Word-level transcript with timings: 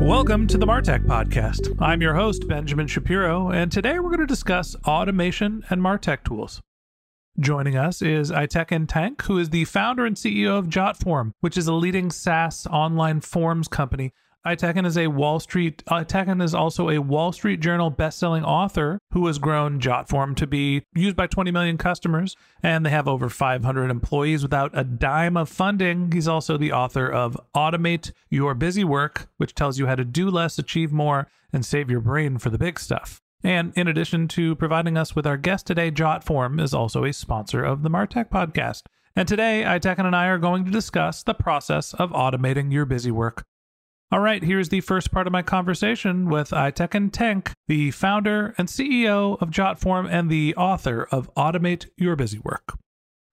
Welcome 0.00 0.48
to 0.48 0.58
the 0.58 0.66
Martech 0.66 1.06
Podcast. 1.06 1.80
I'm 1.80 2.02
your 2.02 2.14
host, 2.14 2.48
Benjamin 2.48 2.88
Shapiro, 2.88 3.50
and 3.50 3.70
today 3.70 4.00
we're 4.00 4.10
going 4.10 4.18
to 4.18 4.26
discuss 4.26 4.74
automation 4.86 5.64
and 5.70 5.80
Martech 5.80 6.24
tools. 6.24 6.60
Joining 7.38 7.76
us 7.76 8.02
is 8.02 8.30
Aytekin 8.32 8.88
Tank, 8.88 9.22
who 9.22 9.38
is 9.38 9.50
the 9.50 9.64
founder 9.64 10.04
and 10.04 10.16
CEO 10.16 10.58
of 10.58 10.66
JotForm, 10.66 11.30
which 11.40 11.56
is 11.56 11.68
a 11.68 11.72
leading 11.72 12.10
SaaS 12.10 12.66
online 12.66 13.20
forms 13.20 13.68
company 13.68 14.12
Aytekin 14.46 14.84
is 14.84 14.98
a 14.98 15.06
Wall 15.06 15.40
Street. 15.40 15.82
Aytekin 15.86 16.42
is 16.42 16.54
also 16.54 16.90
a 16.90 17.00
Wall 17.00 17.32
Street 17.32 17.60
Journal 17.60 17.88
best-selling 17.88 18.44
author 18.44 18.98
who 19.12 19.26
has 19.26 19.38
grown 19.38 19.80
JotForm 19.80 20.36
to 20.36 20.46
be 20.46 20.82
used 20.94 21.16
by 21.16 21.26
20 21.26 21.50
million 21.50 21.78
customers, 21.78 22.36
and 22.62 22.84
they 22.84 22.90
have 22.90 23.08
over 23.08 23.30
500 23.30 23.90
employees 23.90 24.42
without 24.42 24.70
a 24.74 24.84
dime 24.84 25.38
of 25.38 25.48
funding. 25.48 26.12
He's 26.12 26.28
also 26.28 26.58
the 26.58 26.72
author 26.72 27.10
of 27.10 27.40
Automate 27.56 28.12
Your 28.28 28.52
Busy 28.52 28.84
Work, 28.84 29.28
which 29.38 29.54
tells 29.54 29.78
you 29.78 29.86
how 29.86 29.94
to 29.94 30.04
do 30.04 30.28
less, 30.28 30.58
achieve 30.58 30.92
more, 30.92 31.26
and 31.50 31.64
save 31.64 31.90
your 31.90 32.00
brain 32.00 32.36
for 32.36 32.50
the 32.50 32.58
big 32.58 32.78
stuff. 32.78 33.22
And 33.42 33.72
in 33.76 33.88
addition 33.88 34.28
to 34.28 34.56
providing 34.56 34.98
us 34.98 35.16
with 35.16 35.26
our 35.26 35.38
guest 35.38 35.66
today, 35.66 35.90
JotForm 35.90 36.60
is 36.60 36.74
also 36.74 37.04
a 37.04 37.14
sponsor 37.14 37.64
of 37.64 37.82
the 37.82 37.90
Martech 37.90 38.28
podcast. 38.28 38.82
And 39.16 39.26
today, 39.26 39.62
Aytekin 39.64 40.04
and 40.04 40.14
I 40.14 40.26
are 40.26 40.38
going 40.38 40.66
to 40.66 40.70
discuss 40.70 41.22
the 41.22 41.34
process 41.34 41.94
of 41.94 42.10
automating 42.10 42.70
your 42.70 42.84
busy 42.84 43.10
work. 43.10 43.44
All 44.14 44.20
right, 44.20 44.44
here's 44.44 44.68
the 44.68 44.80
first 44.80 45.10
part 45.10 45.26
of 45.26 45.32
my 45.32 45.42
conversation 45.42 46.30
with 46.30 46.50
Aytekin 46.50 47.10
Tank, 47.10 47.50
the 47.66 47.90
founder 47.90 48.54
and 48.56 48.68
CEO 48.68 49.42
of 49.42 49.50
JotForm 49.50 50.08
and 50.08 50.30
the 50.30 50.54
author 50.54 51.08
of 51.10 51.34
Automate 51.34 51.88
Your 51.96 52.14
Busy 52.14 52.38
Work. 52.38 52.78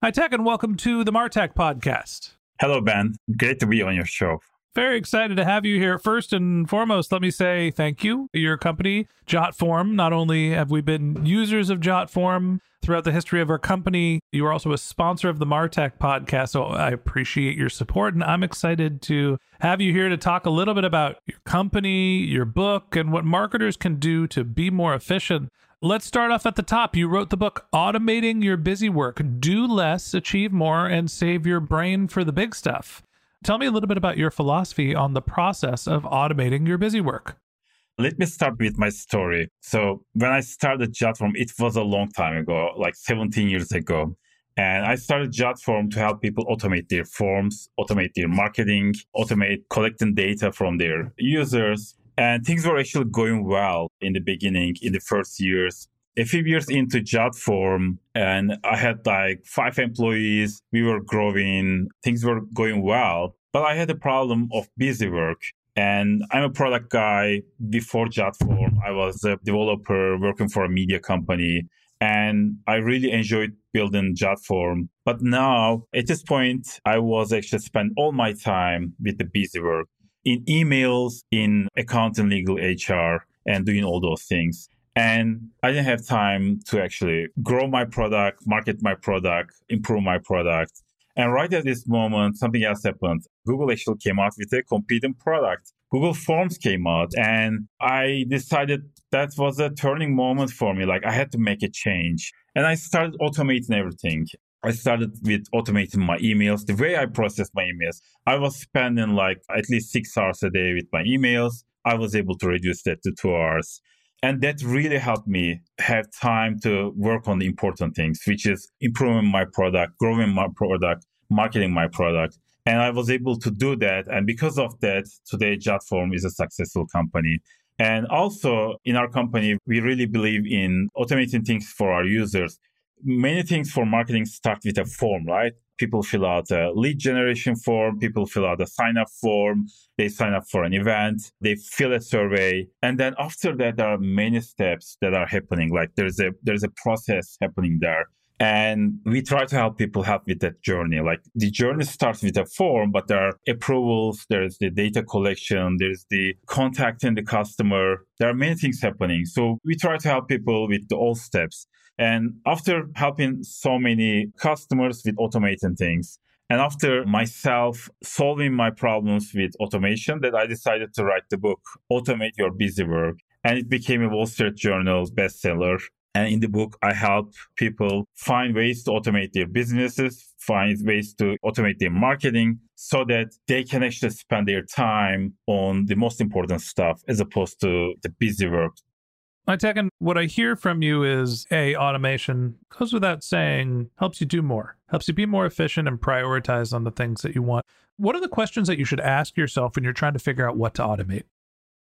Aytekin, 0.04 0.42
welcome 0.42 0.74
to 0.78 1.04
the 1.04 1.12
Martech 1.12 1.54
podcast. 1.54 2.32
Hello, 2.60 2.80
Ben. 2.80 3.14
Great 3.38 3.60
to 3.60 3.66
be 3.68 3.80
on 3.80 3.94
your 3.94 4.06
show. 4.06 4.40
Very 4.74 4.96
excited 4.96 5.36
to 5.36 5.44
have 5.44 5.66
you 5.66 5.78
here. 5.78 5.98
First 5.98 6.32
and 6.32 6.68
foremost, 6.68 7.12
let 7.12 7.20
me 7.20 7.30
say 7.30 7.70
thank 7.70 8.02
you. 8.02 8.28
Your 8.32 8.56
company, 8.56 9.06
JotForm, 9.26 9.92
not 9.92 10.14
only 10.14 10.52
have 10.52 10.70
we 10.70 10.80
been 10.80 11.26
users 11.26 11.68
of 11.68 11.80
JotForm 11.80 12.60
throughout 12.80 13.04
the 13.04 13.12
history 13.12 13.42
of 13.42 13.50
our 13.50 13.58
company, 13.58 14.20
you 14.32 14.46
are 14.46 14.52
also 14.52 14.72
a 14.72 14.78
sponsor 14.78 15.28
of 15.28 15.38
the 15.38 15.44
Martech 15.44 15.98
podcast. 15.98 16.50
So 16.50 16.64
I 16.64 16.90
appreciate 16.90 17.54
your 17.54 17.68
support. 17.68 18.14
And 18.14 18.24
I'm 18.24 18.42
excited 18.42 19.02
to 19.02 19.36
have 19.60 19.82
you 19.82 19.92
here 19.92 20.08
to 20.08 20.16
talk 20.16 20.46
a 20.46 20.50
little 20.50 20.72
bit 20.72 20.84
about 20.84 21.18
your 21.26 21.38
company, 21.44 22.20
your 22.20 22.46
book, 22.46 22.96
and 22.96 23.12
what 23.12 23.26
marketers 23.26 23.76
can 23.76 23.96
do 23.96 24.26
to 24.28 24.42
be 24.42 24.70
more 24.70 24.94
efficient. 24.94 25.50
Let's 25.82 26.06
start 26.06 26.30
off 26.30 26.46
at 26.46 26.56
the 26.56 26.62
top. 26.62 26.96
You 26.96 27.08
wrote 27.08 27.28
the 27.28 27.36
book 27.36 27.66
Automating 27.74 28.42
Your 28.42 28.56
Busy 28.56 28.88
Work 28.88 29.20
Do 29.38 29.66
Less, 29.66 30.14
Achieve 30.14 30.50
More, 30.50 30.86
and 30.86 31.10
Save 31.10 31.46
Your 31.46 31.60
Brain 31.60 32.08
for 32.08 32.24
the 32.24 32.32
Big 32.32 32.54
Stuff. 32.54 33.02
Tell 33.42 33.58
me 33.58 33.66
a 33.66 33.72
little 33.72 33.88
bit 33.88 33.96
about 33.96 34.16
your 34.16 34.30
philosophy 34.30 34.94
on 34.94 35.14
the 35.14 35.20
process 35.20 35.88
of 35.88 36.04
automating 36.04 36.64
your 36.66 36.78
busy 36.78 37.00
work. 37.00 37.38
Let 37.98 38.16
me 38.16 38.26
start 38.26 38.54
with 38.60 38.78
my 38.78 38.88
story. 38.88 39.48
So, 39.60 40.04
when 40.12 40.30
I 40.30 40.40
started 40.40 40.94
JotForm, 40.94 41.32
it 41.34 41.50
was 41.58 41.74
a 41.74 41.82
long 41.82 42.08
time 42.10 42.36
ago, 42.36 42.70
like 42.76 42.94
17 42.94 43.48
years 43.48 43.72
ago. 43.72 44.16
And 44.56 44.86
I 44.86 44.94
started 44.94 45.32
JotForm 45.32 45.90
to 45.90 45.98
help 45.98 46.22
people 46.22 46.46
automate 46.46 46.88
their 46.88 47.04
forms, 47.04 47.68
automate 47.80 48.14
their 48.14 48.28
marketing, 48.28 48.94
automate 49.16 49.62
collecting 49.70 50.14
data 50.14 50.52
from 50.52 50.78
their 50.78 51.12
users. 51.18 51.96
And 52.16 52.44
things 52.44 52.64
were 52.64 52.78
actually 52.78 53.06
going 53.06 53.44
well 53.44 53.88
in 54.00 54.12
the 54.12 54.20
beginning, 54.20 54.76
in 54.82 54.92
the 54.92 55.00
first 55.00 55.40
years 55.40 55.88
a 56.16 56.24
few 56.24 56.42
years 56.42 56.68
into 56.68 56.98
JotForm, 56.98 57.98
and 58.14 58.56
I 58.64 58.76
had 58.76 59.06
like 59.06 59.44
five 59.44 59.78
employees. 59.78 60.62
We 60.72 60.82
were 60.82 61.00
growing, 61.00 61.88
things 62.04 62.24
were 62.24 62.40
going 62.52 62.82
well, 62.82 63.36
but 63.52 63.64
I 63.64 63.74
had 63.74 63.90
a 63.90 63.94
problem 63.94 64.48
of 64.52 64.68
busy 64.76 65.08
work. 65.08 65.40
And 65.74 66.22
I'm 66.30 66.42
a 66.42 66.50
product 66.50 66.90
guy. 66.90 67.42
Before 67.70 68.06
JotForm, 68.06 68.76
I 68.84 68.90
was 68.90 69.24
a 69.24 69.38
developer 69.42 70.18
working 70.18 70.48
for 70.48 70.64
a 70.64 70.68
media 70.68 71.00
company. 71.00 71.68
And 71.98 72.58
I 72.66 72.74
really 72.74 73.10
enjoyed 73.10 73.56
building 73.72 74.14
JotForm. 74.14 74.88
But 75.04 75.22
now, 75.22 75.84
at 75.94 76.08
this 76.08 76.22
point, 76.22 76.80
I 76.84 76.98
was 76.98 77.32
actually 77.32 77.60
spend 77.60 77.92
all 77.96 78.12
my 78.12 78.34
time 78.34 78.94
with 79.00 79.18
the 79.18 79.24
busy 79.24 79.60
work 79.60 79.86
in 80.24 80.44
emails, 80.44 81.22
in 81.30 81.68
accounting, 81.76 82.28
legal, 82.28 82.56
HR, 82.56 83.24
and 83.46 83.64
doing 83.64 83.84
all 83.84 84.00
those 84.00 84.22
things. 84.22 84.68
And 84.94 85.48
I 85.62 85.68
didn't 85.70 85.86
have 85.86 86.06
time 86.06 86.60
to 86.66 86.82
actually 86.82 87.28
grow 87.42 87.66
my 87.66 87.84
product, 87.84 88.42
market 88.46 88.82
my 88.82 88.94
product, 88.94 89.54
improve 89.68 90.02
my 90.02 90.18
product. 90.18 90.72
And 91.16 91.32
right 91.32 91.52
at 91.52 91.64
this 91.64 91.86
moment, 91.86 92.38
something 92.38 92.62
else 92.62 92.84
happened. 92.84 93.24
Google 93.46 93.70
actually 93.70 93.98
came 93.98 94.18
out 94.18 94.32
with 94.38 94.52
a 94.52 94.62
competing 94.62 95.14
product. 95.14 95.72
Google 95.90 96.14
Forms 96.14 96.56
came 96.56 96.86
out 96.86 97.10
and 97.18 97.68
I 97.80 98.24
decided 98.28 98.88
that 99.10 99.30
was 99.36 99.58
a 99.58 99.68
turning 99.68 100.16
moment 100.16 100.50
for 100.50 100.74
me. 100.74 100.86
Like 100.86 101.04
I 101.04 101.12
had 101.12 101.30
to 101.32 101.38
make 101.38 101.62
a 101.62 101.68
change 101.68 102.32
and 102.54 102.66
I 102.66 102.74
started 102.76 103.14
automating 103.20 103.72
everything. 103.72 104.26
I 104.62 104.70
started 104.70 105.10
with 105.22 105.44
automating 105.54 105.98
my 105.98 106.18
emails, 106.18 106.64
the 106.64 106.74
way 106.74 106.96
I 106.96 107.06
process 107.06 107.50
my 107.54 107.64
emails. 107.64 108.00
I 108.26 108.36
was 108.36 108.56
spending 108.56 109.10
like 109.10 109.42
at 109.54 109.68
least 109.68 109.90
six 109.90 110.16
hours 110.16 110.42
a 110.42 110.50
day 110.50 110.72
with 110.72 110.86
my 110.92 111.02
emails. 111.02 111.64
I 111.84 111.94
was 111.94 112.14
able 112.14 112.38
to 112.38 112.46
reduce 112.46 112.82
that 112.84 113.02
to 113.02 113.12
two 113.20 113.34
hours. 113.34 113.82
And 114.22 114.40
that 114.42 114.62
really 114.62 114.98
helped 114.98 115.26
me 115.26 115.60
have 115.78 116.06
time 116.12 116.60
to 116.60 116.92
work 116.96 117.26
on 117.26 117.40
the 117.40 117.46
important 117.46 117.96
things, 117.96 118.20
which 118.26 118.46
is 118.46 118.70
improving 118.80 119.28
my 119.30 119.44
product, 119.44 119.98
growing 119.98 120.30
my 120.30 120.46
product, 120.54 121.04
marketing 121.28 121.72
my 121.72 121.88
product. 121.88 122.38
And 122.64 122.80
I 122.80 122.90
was 122.90 123.10
able 123.10 123.36
to 123.40 123.50
do 123.50 123.74
that. 123.76 124.06
And 124.06 124.24
because 124.24 124.58
of 124.58 124.78
that, 124.80 125.06
today 125.26 125.56
JotForm 125.56 126.14
is 126.14 126.24
a 126.24 126.30
successful 126.30 126.86
company. 126.86 127.40
And 127.80 128.06
also 128.06 128.76
in 128.84 128.94
our 128.94 129.08
company, 129.08 129.58
we 129.66 129.80
really 129.80 130.06
believe 130.06 130.46
in 130.46 130.88
automating 130.96 131.44
things 131.44 131.68
for 131.76 131.92
our 131.92 132.04
users. 132.04 132.60
Many 133.02 133.42
things 133.42 133.72
for 133.72 133.84
marketing 133.84 134.26
start 134.26 134.58
with 134.64 134.78
a 134.78 134.84
form, 134.84 135.26
right? 135.26 135.52
People 135.82 136.02
fill 136.04 136.24
out 136.24 136.48
a 136.52 136.70
lead 136.82 136.98
generation 137.00 137.56
form, 137.56 137.98
people 137.98 138.24
fill 138.24 138.46
out 138.46 138.60
a 138.62 138.68
sign 138.68 138.96
up 138.96 139.08
form, 139.20 139.66
they 139.98 140.08
sign 140.08 140.32
up 140.32 140.44
for 140.48 140.62
an 140.62 140.72
event, 140.72 141.20
they 141.40 141.56
fill 141.56 141.92
a 141.92 142.00
survey. 142.00 142.68
And 142.82 143.00
then 143.00 143.14
after 143.18 143.50
that, 143.56 143.78
there 143.78 143.88
are 143.88 143.98
many 143.98 144.40
steps 144.40 144.96
that 145.00 145.12
are 145.12 145.26
happening. 145.26 145.68
Like 145.72 145.90
there's 145.96 146.20
a, 146.20 146.30
there's 146.44 146.62
a 146.62 146.72
process 146.84 147.36
happening 147.40 147.78
there. 147.80 148.04
And 148.38 149.00
we 149.04 149.22
try 149.22 149.44
to 149.44 149.56
help 149.56 149.76
people 149.76 150.02
help 150.04 150.22
with 150.26 150.40
that 150.40 150.62
journey. 150.62 151.00
Like 151.00 151.20
the 151.34 151.50
journey 151.50 151.84
starts 151.84 152.22
with 152.22 152.36
a 152.36 152.46
form, 152.46 152.92
but 152.92 153.08
there 153.08 153.22
are 153.26 153.34
approvals, 153.48 154.24
there's 154.30 154.58
the 154.58 154.70
data 154.70 155.02
collection, 155.02 155.76
there's 155.78 156.06
the 156.10 156.34
contacting 156.46 157.14
the 157.16 157.22
customer. 157.22 158.04
There 158.18 158.28
are 158.28 158.34
many 158.34 158.54
things 158.54 158.80
happening. 158.80 159.24
So 159.24 159.58
we 159.64 159.74
try 159.74 159.96
to 159.96 160.08
help 160.08 160.28
people 160.28 160.68
with 160.68 160.86
all 160.92 161.16
steps. 161.16 161.66
And 161.98 162.40
after 162.46 162.88
helping 162.94 163.42
so 163.42 163.78
many 163.78 164.32
customers 164.38 165.02
with 165.04 165.16
automating 165.16 165.76
things, 165.76 166.18
and 166.52 166.60
after 166.60 167.06
myself 167.06 167.88
solving 168.02 168.52
my 168.52 168.70
problems 168.70 169.32
with 169.34 169.52
automation, 169.58 170.20
that 170.20 170.34
I 170.34 170.46
decided 170.46 170.92
to 170.94 171.04
write 171.04 171.22
the 171.30 171.38
book, 171.38 171.60
Automate 171.90 172.36
Your 172.36 172.50
Busy 172.50 172.84
Work. 172.84 173.16
And 173.42 173.58
it 173.58 173.70
became 173.70 174.02
a 174.02 174.08
Wall 174.10 174.26
Street 174.26 174.56
Journal 174.56 175.06
bestseller. 175.06 175.80
And 176.14 176.28
in 176.28 176.40
the 176.40 176.48
book, 176.48 176.76
I 176.82 176.92
help 176.92 177.32
people 177.56 178.06
find 178.16 178.54
ways 178.54 178.84
to 178.84 178.90
automate 178.90 179.32
their 179.32 179.46
businesses, 179.46 180.34
find 180.38 180.76
ways 180.84 181.14
to 181.14 181.36
automate 181.42 181.78
their 181.78 181.90
marketing 181.90 182.58
so 182.74 183.04
that 183.06 183.28
they 183.48 183.64
can 183.64 183.82
actually 183.82 184.10
spend 184.10 184.46
their 184.46 184.62
time 184.62 185.32
on 185.46 185.86
the 185.86 185.96
most 185.96 186.20
important 186.20 186.60
stuff 186.60 187.00
as 187.08 187.20
opposed 187.20 187.60
to 187.62 187.94
the 188.02 188.10
busy 188.10 188.46
work. 188.46 188.74
Aytekin, 189.48 189.88
what 189.98 190.16
I 190.16 190.26
hear 190.26 190.54
from 190.54 190.82
you 190.82 191.02
is 191.02 191.46
A, 191.50 191.74
automation 191.74 192.58
goes 192.68 192.92
without 192.92 193.24
saying, 193.24 193.90
helps 193.98 194.20
you 194.20 194.26
do 194.26 194.40
more, 194.40 194.76
helps 194.88 195.08
you 195.08 195.14
be 195.14 195.26
more 195.26 195.46
efficient 195.46 195.88
and 195.88 196.00
prioritize 196.00 196.72
on 196.72 196.84
the 196.84 196.92
things 196.92 197.22
that 197.22 197.34
you 197.34 197.42
want. 197.42 197.66
What 197.96 198.14
are 198.14 198.20
the 198.20 198.28
questions 198.28 198.68
that 198.68 198.78
you 198.78 198.84
should 198.84 199.00
ask 199.00 199.36
yourself 199.36 199.74
when 199.74 199.82
you're 199.82 199.92
trying 199.92 200.12
to 200.12 200.20
figure 200.20 200.48
out 200.48 200.56
what 200.56 200.74
to 200.74 200.82
automate? 200.82 201.24